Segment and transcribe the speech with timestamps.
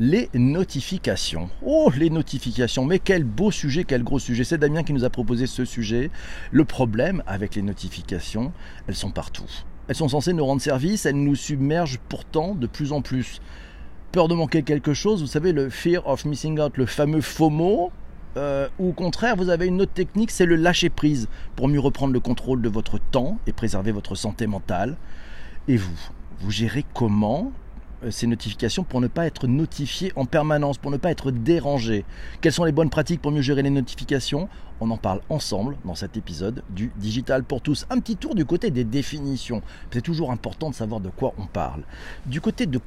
[0.00, 1.50] les notifications.
[1.62, 4.44] Oh, les notifications, mais quel beau sujet, quel gros sujet.
[4.44, 6.10] C'est Damien qui nous a proposé ce sujet.
[6.52, 8.50] Le problème avec les notifications,
[8.88, 9.44] elles sont partout.
[9.88, 13.42] Elles sont censées nous rendre service, elles nous submergent pourtant de plus en plus.
[14.10, 17.92] Peur de manquer quelque chose, vous savez, le fear of missing out, le fameux FOMO,
[18.38, 21.80] euh, ou au contraire, vous avez une autre technique, c'est le lâcher prise pour mieux
[21.80, 24.96] reprendre le contrôle de votre temps et préserver votre santé mentale.
[25.68, 25.98] Et vous,
[26.40, 27.52] vous gérez comment
[28.08, 32.04] ces notifications pour ne pas être notifié en permanence, pour ne pas être dérangé
[32.40, 34.48] Quelles sont les bonnes pratiques pour mieux gérer les notifications?
[34.80, 37.86] On en parle ensemble dans cet épisode du Digital pour tous.
[37.90, 39.62] Un petit tour du côté des définitions.
[39.92, 41.82] C'est toujours important de savoir de quoi on parle.
[42.26, 42.80] Du côté de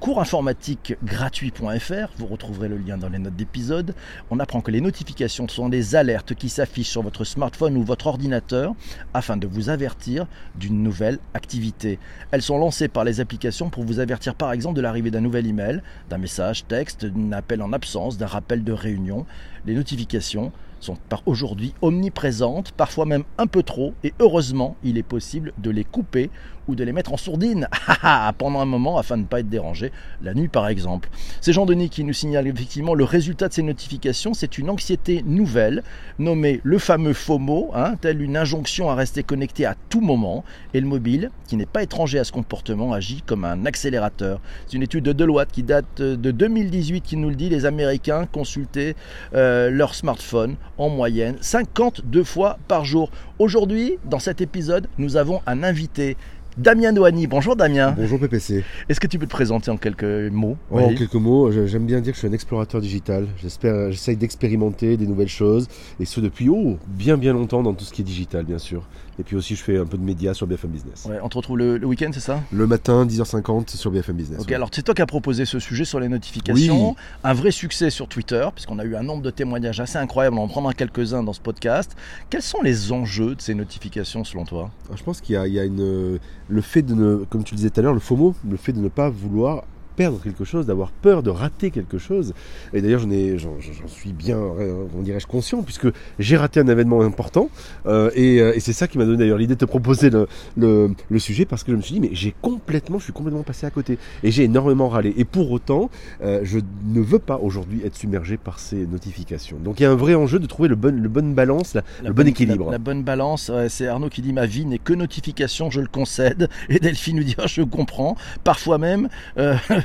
[1.03, 3.95] gratuit.fr, vous retrouverez le lien dans les notes d'épisode,
[4.31, 8.07] on apprend que les notifications sont des alertes qui s'affichent sur votre smartphone ou votre
[8.07, 8.73] ordinateur
[9.13, 11.99] afin de vous avertir d'une nouvelle activité.
[12.31, 15.47] Elles sont lancées par les applications pour vous avertir par exemple de l'arrivée d'un nouvel
[15.47, 19.25] email, d'un message texte, d'un appel en absence, d'un rappel de réunion.
[19.65, 20.51] Les notifications
[20.83, 25.83] sont aujourd'hui omniprésentes, parfois même un peu trop, et heureusement, il est possible de les
[25.83, 26.29] couper
[26.67, 27.67] ou de les mettre en sourdine
[28.37, 31.09] pendant un moment afin de ne pas être dérangé, la nuit par exemple.
[31.41, 35.23] C'est Jean Denis qui nous signale effectivement le résultat de ces notifications, c'est une anxiété
[35.25, 35.83] nouvelle
[36.19, 40.79] nommée le fameux FOMO, hein, telle une injonction à rester connecté à tout moment, et
[40.79, 44.39] le mobile, qui n'est pas étranger à ce comportement, agit comme un accélérateur.
[44.67, 48.25] C'est une étude de Deloitte qui date de 2018 qui nous le dit, les Américains
[48.25, 48.95] consultaient
[49.33, 53.11] euh, leur smartphone en moyenne 52 fois par jour.
[53.39, 56.17] Aujourd'hui, dans cet épisode, nous avons un invité
[56.57, 57.25] Damien Noani.
[57.25, 57.95] Bonjour Damien.
[57.97, 58.63] Bonjour PPC.
[58.87, 60.57] Est-ce que tu peux te présenter en quelques mots?
[60.69, 63.27] En quelques mots, j'aime bien dire que je suis un explorateur digital.
[63.41, 65.67] J'espère, j'essaye d'expérimenter des nouvelles choses
[65.99, 68.83] et ce depuis oh, bien bien longtemps dans tout ce qui est digital bien sûr.
[69.19, 71.07] Et puis aussi je fais un peu de médias sur BFM Business.
[71.21, 72.41] on te retrouve le, week-end, c'est ça?
[72.51, 74.41] Le matin, 10h50 sur BFM Business.
[74.41, 76.95] Ok, alors c'est toi qui as proposé ce sujet sur les notifications.
[77.23, 80.37] Un vrai succès sur Twitter, puisqu'on a eu un nombre de témoignages assez incroyable.
[80.37, 81.95] On en prendra quelques-uns dans ce podcast.
[82.29, 84.71] Quels sont les enjeux de ces notifications selon toi?
[84.95, 86.19] Je pense qu'il y a, une
[86.49, 88.73] le fait de ne, comme tu le disais tout à l'heure, le FOMO, le fait
[88.73, 89.63] de ne pas vouloir
[89.95, 92.33] perdre quelque chose, d'avoir peur de rater quelque chose.
[92.73, 95.87] Et d'ailleurs, j'en, j'en, suis bien, euh, on dirais-je, conscient, puisque
[96.19, 97.49] j'ai raté un événement important.
[97.85, 100.27] Euh, euh, et, c'est ça qui m'a donné d'ailleurs l'idée de te proposer le,
[100.57, 103.65] le, sujet, parce que je me suis dit, mais j'ai complètement, je suis complètement passé
[103.65, 103.97] à côté.
[104.23, 105.13] Et j'ai énormément râlé.
[105.17, 105.89] Et pour autant,
[106.21, 109.57] je ne veux pas aujourd'hui être submergé par ces notifications.
[109.63, 112.13] Donc il y a un vrai enjeu de trouver le bon, le bonne balance, le
[112.13, 112.71] bon équilibre.
[112.71, 116.49] La, bonne balance, c'est Arnaud qui dit, ma vie n'est que notification, je le concède.
[116.69, 118.15] Et Delphine nous dit, oh, je comprends.
[118.43, 119.09] Parfois même,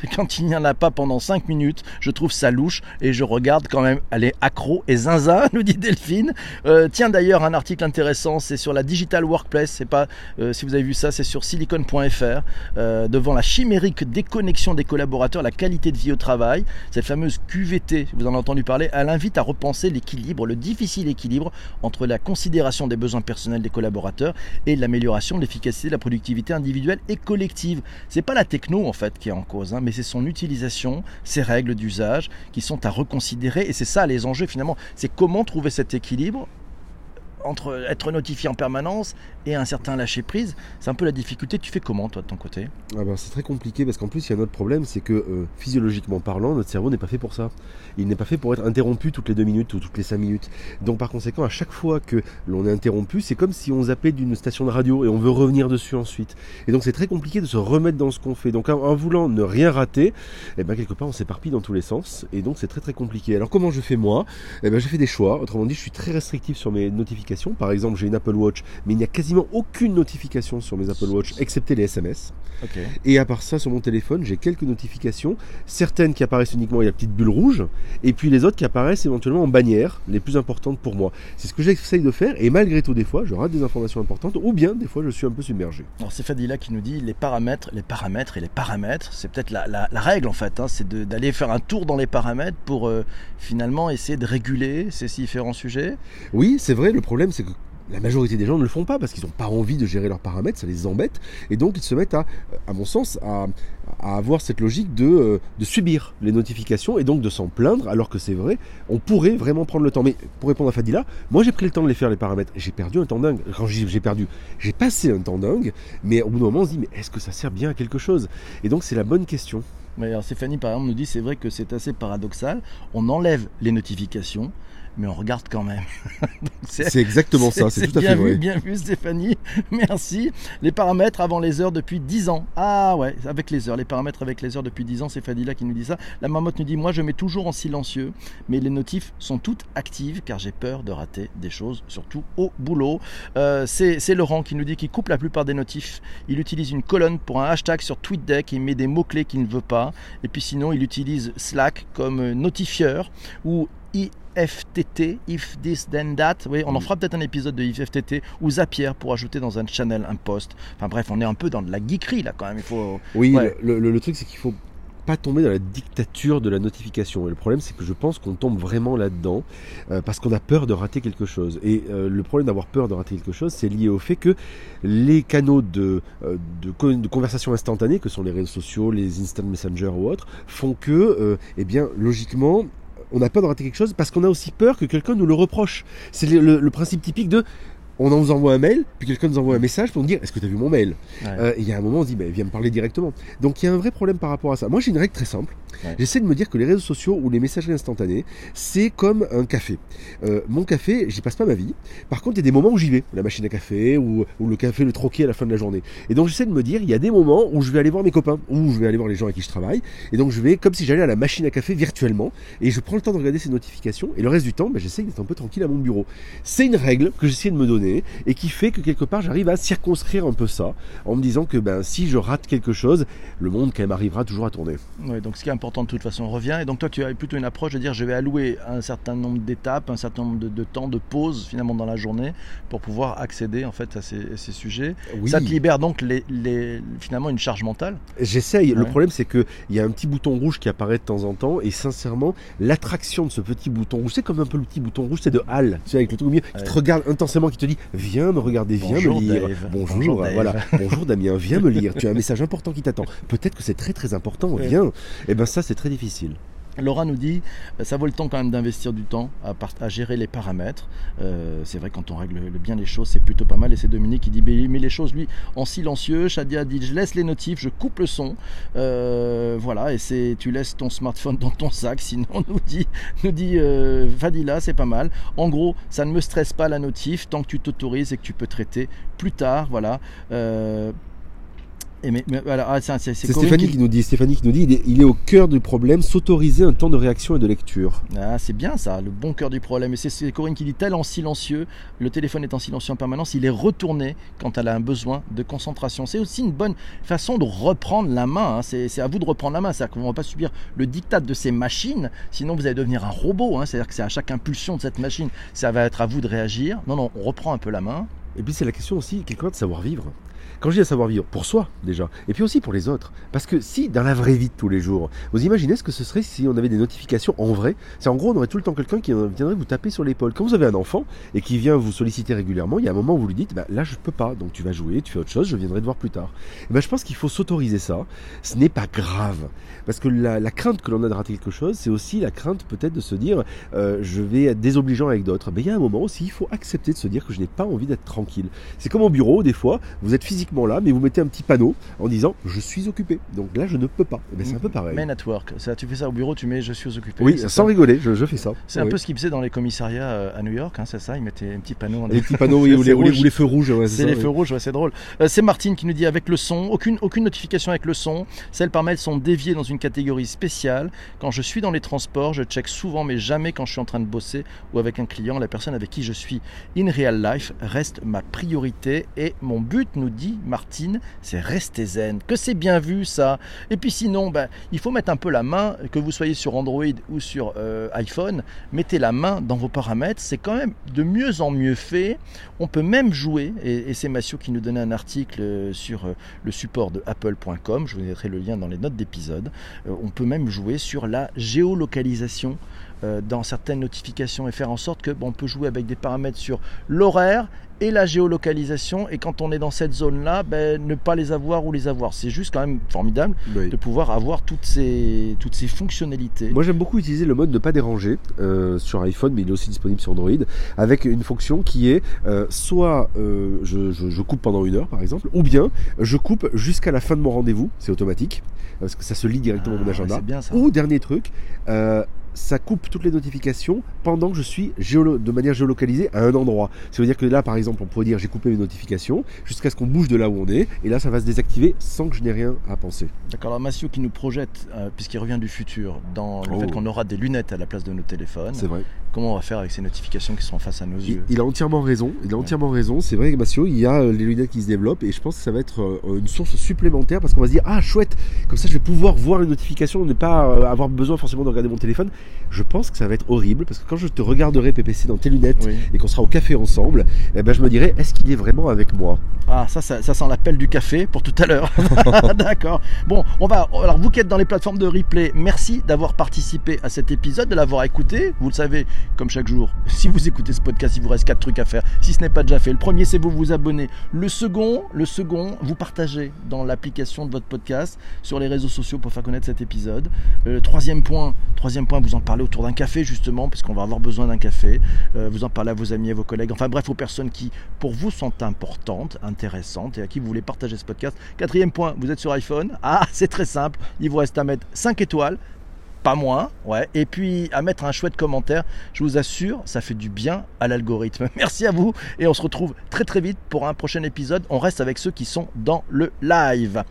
[0.14, 3.25] quand il n'y en a pas pendant 5 minutes, je trouve ça louche et je
[3.25, 4.00] regarde quand même.
[4.10, 6.32] Elle est accro et zinzin, nous dit Delphine.
[6.66, 9.70] Euh, tiens d'ailleurs, un article intéressant, c'est sur la digital workplace.
[9.70, 10.06] C'est pas,
[10.38, 12.42] euh, si vous avez vu ça, c'est sur silicon.fr.
[12.76, 17.38] Euh, devant la chimérique déconnexion des collaborateurs, la qualité de vie au travail, cette fameuse
[17.48, 22.06] QVT, vous en avez entendu parler, elle invite à repenser l'équilibre, le difficile équilibre entre
[22.06, 24.34] la considération des besoins personnels des collaborateurs
[24.66, 27.80] et l'amélioration de l'efficacité de la productivité individuelle et collective.
[28.09, 31.43] C'est pas la techno en fait qui est en cause, hein, c'est son utilisation, ses
[31.43, 33.62] règles d'usage qui sont à reconsidérer.
[33.62, 34.76] Et c'est ça les enjeux finalement.
[34.94, 36.49] C'est comment trouver cet équilibre
[37.44, 39.15] entre être notifié en permanence
[39.47, 41.59] et un certain lâcher prise, c'est un peu la difficulté.
[41.59, 42.69] Tu fais comment toi de ton côté?
[42.97, 45.00] Ah ben, C'est très compliqué parce qu'en plus il y a un autre problème, c'est
[45.00, 47.50] que euh, physiologiquement parlant, notre cerveau n'est pas fait pour ça.
[47.97, 50.19] Il n'est pas fait pour être interrompu toutes les deux minutes ou toutes les cinq
[50.19, 50.50] minutes.
[50.82, 54.12] Donc par conséquent, à chaque fois que l'on est interrompu, c'est comme si on zappait
[54.12, 56.37] d'une station de radio et on veut revenir dessus ensuite.
[56.66, 58.53] Et donc c'est très compliqué de se remettre dans ce qu'on fait.
[58.53, 60.12] Donc en, voulant ne rien rater,
[60.56, 62.93] eh ben, quelque part on s'éparpille dans tous les sens et donc c'est très très
[62.93, 63.37] compliqué.
[63.37, 64.27] Alors comment je fais moi?
[64.62, 65.41] Eh ben, J'ai fait des choix.
[65.41, 67.28] Autrement dit, je suis très restrictif sur mes notifications.
[67.59, 70.91] Par exemple, j'ai une Apple Watch, mais il n'y a quasiment aucune notification sur mes
[70.91, 72.33] Apple Watch, excepté les SMS.
[73.05, 76.87] Et à part ça, sur mon téléphone, j'ai quelques notifications, certaines qui apparaissent uniquement, il
[76.87, 77.65] y a la petite bulle rouge,
[78.03, 81.12] et puis les autres qui apparaissent éventuellement en bannière, les plus importantes pour moi.
[81.37, 84.00] C'est ce que j'essaye de faire, et malgré tout, des fois, je rate des informations
[84.00, 85.84] importantes, ou bien des fois, je suis un peu submergé.
[86.00, 89.50] Alors c'est Fadila qui nous dit les paramètres, les paramètres et les paramètres, c'est peut-être
[89.50, 93.04] la, règle en fait, hein, c'est d'aller faire un tour dans les paramètres pour euh,
[93.39, 95.97] finalement essayer de réguler ces différents sujets.
[96.33, 97.50] Oui, c'est vrai, le problème c'est que
[97.91, 100.09] la majorité des gens ne le font pas parce qu'ils n'ont pas envie de gérer
[100.09, 101.20] leurs paramètres, ça les embête,
[101.50, 102.26] et donc ils se mettent à,
[102.66, 103.47] à mon sens, à,
[104.00, 108.09] avoir cette logique de, euh, de, subir les notifications et donc de s'en plaindre, alors
[108.09, 110.03] que c'est vrai, on pourrait vraiment prendre le temps.
[110.03, 112.53] Mais pour répondre à Fadila, moi j'ai pris le temps de les faire les paramètres,
[112.54, 113.38] j'ai perdu un temps dingue.
[113.56, 114.26] Quand j'ai perdu,
[114.59, 115.72] j'ai passé un temps dingue,
[116.04, 117.74] mais au bout d'un moment on se dit, mais est-ce que ça sert bien à
[117.74, 118.28] quelque chose?
[118.62, 119.62] Et donc c'est la bonne question.
[120.00, 122.60] alors Stéphanie par exemple nous dit, c'est vrai que c'est assez paradoxal,
[122.92, 124.53] on enlève les notifications,
[124.98, 125.83] mais on regarde quand même.
[126.65, 128.34] C'est exactement ça, c'est tout à bien fait vu, vrai.
[128.36, 129.39] bien vu Stéphanie,
[129.71, 130.30] merci.
[130.60, 132.47] Les paramètres avant les heures depuis 10 ans.
[132.56, 135.54] Ah ouais, avec les heures, les paramètres avec les heures depuis 10 ans, c'est Fadila
[135.54, 135.97] qui nous dit ça.
[136.21, 138.12] La marmotte nous dit, moi je mets toujours en silencieux,
[138.48, 142.53] mais les notifs sont toutes actives car j'ai peur de rater des choses, surtout au
[142.59, 143.01] boulot.
[143.36, 146.03] Euh, c'est Laurent qui nous dit qu'il coupe la plupart des notifs.
[146.28, 149.47] Il utilise une colonne pour un hashtag sur TweetDeck, il met des mots-clés qu'il ne
[149.47, 149.92] veut pas.
[150.22, 153.10] Et puis sinon, il utilise Slack comme notifieur
[153.44, 153.68] ou
[154.43, 156.37] IFTT, if this then that.
[156.49, 156.83] Oui, on en Mm.
[156.83, 160.57] fera peut-être un épisode de IFTT ou Zapier pour ajouter dans un channel un post.
[160.77, 162.59] Enfin bref, on est un peu dans de la geekerie là quand même.
[162.59, 163.01] Il faut.
[163.15, 163.57] Oui, Ouais.
[163.63, 164.55] le, le- le truc c'est qu'il faut
[165.07, 167.27] pas tomber dans la dictature de la notification.
[167.27, 169.43] Et le problème c'est que je pense qu'on tombe vraiment là-dedans
[169.91, 171.59] euh, parce qu'on a peur de rater quelque chose.
[171.63, 174.35] Et euh, le problème d'avoir peur de rater quelque chose, c'est lié au fait que
[174.83, 179.21] les canaux de, euh, de, co- de conversation instantanée, que sont les réseaux sociaux, les
[179.23, 182.67] instant messenger ou autres, font que, eh bien, logiquement,
[183.13, 185.27] on a peur de rater quelque chose parce qu'on a aussi peur que quelqu'un nous
[185.27, 185.84] le reproche.
[186.13, 187.45] C'est le, le- le principe typique de
[187.98, 190.33] on nous envoie un mail, puis quelqu'un nous envoie un message pour nous dire est-ce
[190.33, 191.28] que tu as vu mon mail Ouais.
[191.39, 193.12] euh, et il y a un moment, on se dit, bah, viens me parler directement.
[193.41, 194.68] Donc il y a un vrai problème par rapport à ça.
[194.68, 195.56] Moi, j'ai une règle très simple.
[195.84, 195.95] Ouais.
[195.98, 198.24] J'essaie de me dire que les réseaux sociaux ou les messageries instantanées,
[198.54, 199.78] c'est comme un café.
[200.24, 201.74] Euh, mon café, j'y passe pas ma vie.
[202.09, 203.04] Par contre, il y a des moments où j'y vais.
[203.15, 205.56] La machine à café ou, ou le café, le troquet à la fin de la
[205.56, 205.83] journée.
[206.09, 207.91] Et donc, j'essaie de me dire, il y a des moments où je vais aller
[207.91, 209.83] voir mes copains, ou je vais aller voir les gens avec qui je travaille.
[210.12, 212.33] Et donc, je vais comme si j'allais à la machine à café virtuellement.
[212.60, 214.10] Et je prends le temps de regarder ces notifications.
[214.16, 216.06] Et le reste du temps, bah, j'essaie d'être un peu tranquille à mon bureau.
[216.44, 217.88] C'est une règle que j'essaie de me donner
[218.27, 220.75] et qui fait que quelque part, j'arrive à circonscrire un peu ça
[221.05, 223.07] en me disant que ben, si je rate quelque chose,
[223.41, 224.77] le monde quand même arrivera toujours à tourner.
[225.07, 226.59] Ouais, donc ce qui est important de toute façon on revient.
[226.61, 229.15] Et donc toi tu as plutôt une approche de dire je vais allouer un certain
[229.15, 232.33] nombre d'étapes, un certain nombre de, de temps de pause finalement dans la journée
[232.69, 234.95] pour pouvoir accéder en fait à ces, à ces sujets.
[235.21, 237.97] Oui, Ça te libère donc les, les- finalement une charge mentale?
[238.21, 238.75] j'essaye.
[238.75, 241.35] Le problème, c'est qu'il y a un petit bouton rouge qui apparaît de temps en
[241.35, 244.81] temps, et sincèrement, l'attraction de ce petit bouton rouge, c'est comme un peu le petit
[244.81, 247.03] bouton rouge, c'est de Hal, tu sais, avec le truc au milieu, qui te regarde
[247.09, 249.48] intensément, qui te dit Viens me regarder, viens Bonjour, me lire.
[249.48, 249.69] Dave.
[249.72, 250.34] Bonjour, Bonjour, Dave.
[250.34, 250.54] voilà.
[250.72, 251.95] Bonjour Damien, viens me lire.
[251.95, 253.04] Tu as un message important qui t'attend.
[253.28, 254.92] Peut-être que c'est très très important, viens.
[255.27, 256.35] Et ben ça, c'est très difficile.
[256.80, 257.42] Laura nous dit
[257.80, 260.88] euh, ça vaut le temps quand même d'investir du temps à, gérer les paramètres.
[261.21, 263.73] Euh, c'est vrai quand on règle le- bien les choses, c'est plutôt pas mal.
[263.73, 266.28] Et c'est Dominique qui dit mais il met les choses lui en silencieux.
[266.28, 268.37] Shadia dit je laisse les notifs, je coupe le son.
[268.76, 272.00] Euh, voilà et c'est tu laisses ton smartphone dans ton sac.
[272.00, 272.87] Sinon nous dit
[273.25, 274.09] nous dit euh,
[274.61, 275.11] c'est pas mal.
[275.37, 278.23] En gros ça ne me stresse pas la notif tant que tu t'autorises et que
[278.23, 279.69] tu peux traiter plus tard.
[279.71, 280.00] Voilà.
[282.04, 284.62] Et mais, mais voilà, ah, c'est Stéphanie qui- qui nous dit, Stéphanie qui nous dit,
[284.62, 287.47] il est, il est au cœur du problème, s'autoriser un temps de réaction et de
[287.49, 288.02] lecture.
[288.16, 289.92] Ah, c'est bien ça, le bon cœur du problème.
[289.95, 291.66] Et c'est- c'est Corinne qui dit tel en silencieux,
[291.99, 295.23] le téléphone est en silencieux en permanence, il est retourné quand elle a un besoin
[295.33, 296.06] de concentration.
[296.06, 298.59] C'est aussi une bonne façon de reprendre la main.
[298.59, 298.62] hein.
[298.62, 299.73] C'est c'est à vous de reprendre la main.
[299.73, 303.04] C'est-à-dire qu'on ne va pas subir le diktat de ces machines, sinon vous allez devenir
[303.04, 303.59] un robot.
[303.59, 303.66] hein.
[303.66, 306.28] C'est-à-dire que c'est à chaque impulsion de cette machine, ça va être à vous de
[306.28, 306.78] réagir.
[306.87, 308.06] Non, non, on reprend un peu la main.
[308.38, 310.04] Et puis c'est la question aussi, quelque part, de savoir vivre.
[310.61, 313.12] Quand je dis à savoir vivre, pour soi déjà, et puis aussi pour les autres.
[313.33, 315.93] Parce que si, dans la vraie vie de tous les jours, vous imaginez ce que
[315.93, 318.57] ce serait si on avait des notifications en vrai C'est en gros, on aurait tout
[318.57, 320.33] le temps quelqu'un qui viendrait vous taper sur l'épaule.
[320.35, 322.95] Quand vous avez un enfant et qui vient vous solliciter régulièrement, il y a un
[322.95, 325.12] moment où vous lui dites, bah, là je peux pas, donc tu vas jouer, tu
[325.12, 326.31] fais autre chose, je viendrai te voir plus tard.
[326.71, 328.04] Et ben, je pense qu'il faut s'autoriser ça.
[328.43, 329.49] Ce n'est pas grave.
[329.87, 332.31] Parce que la, la crainte que l'on a de rater quelque chose, c'est aussi la
[332.31, 335.50] crainte peut-être de se dire, euh, je vais être désobligeant avec d'autres.
[335.52, 337.40] Mais il y a un moment aussi, il faut accepter de se dire que je
[337.40, 338.47] n'ai pas envie d'être tranquille.
[338.78, 341.42] C'est comme au bureau, des fois, vous êtes physiquement là, mais vous mettez un petit
[341.42, 343.18] panneau en disant je suis occupé.
[343.35, 344.21] Donc là, je ne peux pas.
[344.33, 344.95] Eh ben, c'est un peu pareil.
[344.97, 345.52] Men at work.
[345.59, 347.23] Ça, tu fais ça au bureau, tu mets je suis occupé.
[347.25, 347.64] Oui, sans ça.
[347.64, 348.52] rigoler, je, je fais ça.
[348.66, 350.99] C'est un peu ce qu'ils faisaient dans les commissariats euh, à New York, hein, c'est
[351.00, 352.02] ça Ils mettaient un petit panneau.
[352.02, 353.20] en Les petits panneaux oui, ou, les, ou les- rouge.
[353.20, 353.70] ou les feux rouges.
[353.70, 354.20] ouais, C'est les oui.
[354.20, 354.92] feux rouges, ouais, c'est drôle.
[355.20, 358.26] Euh, c'est Martine qui nous dit avec le son, aucune, aucune notification avec le son.
[358.52, 360.90] Celles par mail sont déviées dans une catégorie spéciale.
[361.20, 363.84] Quand je suis dans les transports, je check souvent, mais jamais quand je suis en
[363.84, 365.38] train de bosser ou avec un client.
[365.38, 366.40] La personne avec qui je suis
[366.76, 369.06] in real life reste ma priorité.
[369.16, 372.21] Et mon but, nous dit Martine, c'est rester zen.
[372.26, 373.38] Que c'est bien vu ça.
[373.71, 376.57] Et puis sinon, ben, il faut mettre un peu la main, que vous soyez sur
[376.57, 378.42] Android ou sur euh, iPhone,
[378.73, 380.21] mettez la main dans vos paramètres.
[380.21, 382.18] C'est quand même de mieux en mieux fait.
[382.61, 386.07] On peut même jouer, et, et c'est Massio qui nous donnait un article euh, sur
[386.07, 386.14] euh,
[386.45, 389.50] le support de apple.com, je vous mettrai le lien dans les notes d'épisode,
[389.87, 392.59] on peut même jouer sur la géolocalisation
[393.28, 396.38] dans certaines notifications et faire en sorte que bon, on peut jouer avec des paramètres
[396.38, 397.49] sur l'horaire
[397.81, 399.09] et la géolocalisation.
[399.09, 401.87] Et quand on est dans cette zone là ben, ne pas les avoir ou les
[401.88, 402.12] avoir.
[402.14, 403.69] C'est juste quand même formidable Oui.
[403.69, 406.50] de pouvoir avoir toutes ces, toutes ces fonctionnalités.
[406.50, 409.52] Moi j'aime beaucoup utiliser le mode ne pas déranger euh, sur iPhone, mais il est
[409.52, 410.31] aussi disponible sur Android,
[410.76, 414.88] avec une fonction qui est euh, soit euh, je, je- je coupe pendant une heure
[414.88, 418.43] par exemple, ou bien je coupe jusqu'à la fin de mon rendez-vous, c'est automatique,
[418.81, 420.17] parce que ça se lit directement à mon Ah, agenda.
[420.17, 420.55] c'est bien ça.
[420.55, 421.31] Ou dernier truc,
[421.69, 422.05] euh,
[422.38, 426.35] ça coupe toutes les notifications pendant que je suis géolo- de manière géolocalisée à un
[426.35, 426.71] endroit.
[426.90, 429.71] Ça veut dire que là, par exemple, on pourrait dire j'ai coupé mes notifications jusqu'à
[429.71, 432.09] ce qu'on bouge de là où on est, et là, ça va se désactiver sans
[432.09, 433.09] que je n'ai rien à penser.
[433.30, 436.61] D'accord, alors Massio qui nous projette, euh, puisqu'il revient du futur, dans le Oh.
[436.61, 438.54] fait qu'on aura des lunettes à la place de nos téléphones.
[438.54, 438.83] C'est vrai.
[439.12, 441.25] Comment on va faire avec ces notifications qui sont face à nos yeux?
[441.30, 442.12] il a entièrement raison.
[442.25, 443.00] Il a entièrement raison.
[443.00, 445.37] C'est vrai, Massio, il y a euh, les lunettes qui se développent et je pense
[445.37, 448.16] que ça va être euh, une source supplémentaire parce qu'on va se dire ah chouette,
[448.49, 451.68] comme ça je vais pouvoir voir les notifications, ne pas avoir besoin forcément de regarder
[451.71, 452.11] mon téléphone.
[452.50, 455.16] Je pense que ça va être horrible parce que quand je te regarderai PPC dans
[455.16, 455.76] tes lunettes Oui.
[455.92, 457.04] et qu'on sera au café ensemble,
[457.35, 459.18] eh ben je me dirai est-ce qu'il est vraiment avec moi?
[459.50, 461.73] Ah, ça, ça, ça sent l'appel du café pour tout à l'heure.
[462.35, 462.80] D'accord.
[463.06, 463.66] Bon, on va.
[463.82, 467.49] Alors, vous qui êtes dans les plateformes de replay, merci d'avoir participé à cet épisode,
[467.49, 468.35] de l'avoir écouté.
[468.40, 471.40] Vous le savez, comme chaque jour, si vous écoutez ce podcast, il vous reste quatre
[471.40, 471.82] trucs à faire.
[472.02, 473.88] Si ce n'est pas déjà fait, le premier, c'est vous vous abonner.
[474.12, 478.99] Le second, le second, vous partagez dans l'application de votre podcast sur les réseaux sociaux
[478.99, 480.08] pour faire connaître cet épisode.
[480.47, 484.00] Euh, troisième point, troisième point, vous en parlez autour d'un café justement, puisqu'on va avoir
[484.00, 484.80] besoin d'un café.
[485.16, 487.50] Euh, vous en parlez à vos amis, à vos collègues, enfin bref, aux personnes qui,
[487.78, 491.16] pour vous, sont importantes, intéressantes et à qui vous voulez partager ce podcast.
[491.37, 492.76] Quatrième point, vous êtes sur iPhone.
[492.82, 493.78] Ah, c'est très simple.
[494.00, 495.38] Il vous reste à mettre 5 étoiles,
[496.02, 496.50] pas moins.
[496.94, 498.64] Et puis à mettre un chouette commentaire.
[498.92, 501.28] Je vous assure, ça fait du bien à l'algorithme.
[501.37, 504.42] Merci à vous et on se retrouve très très vite pour un prochain épisode.
[504.50, 506.84] On reste avec ceux qui sont dans le live.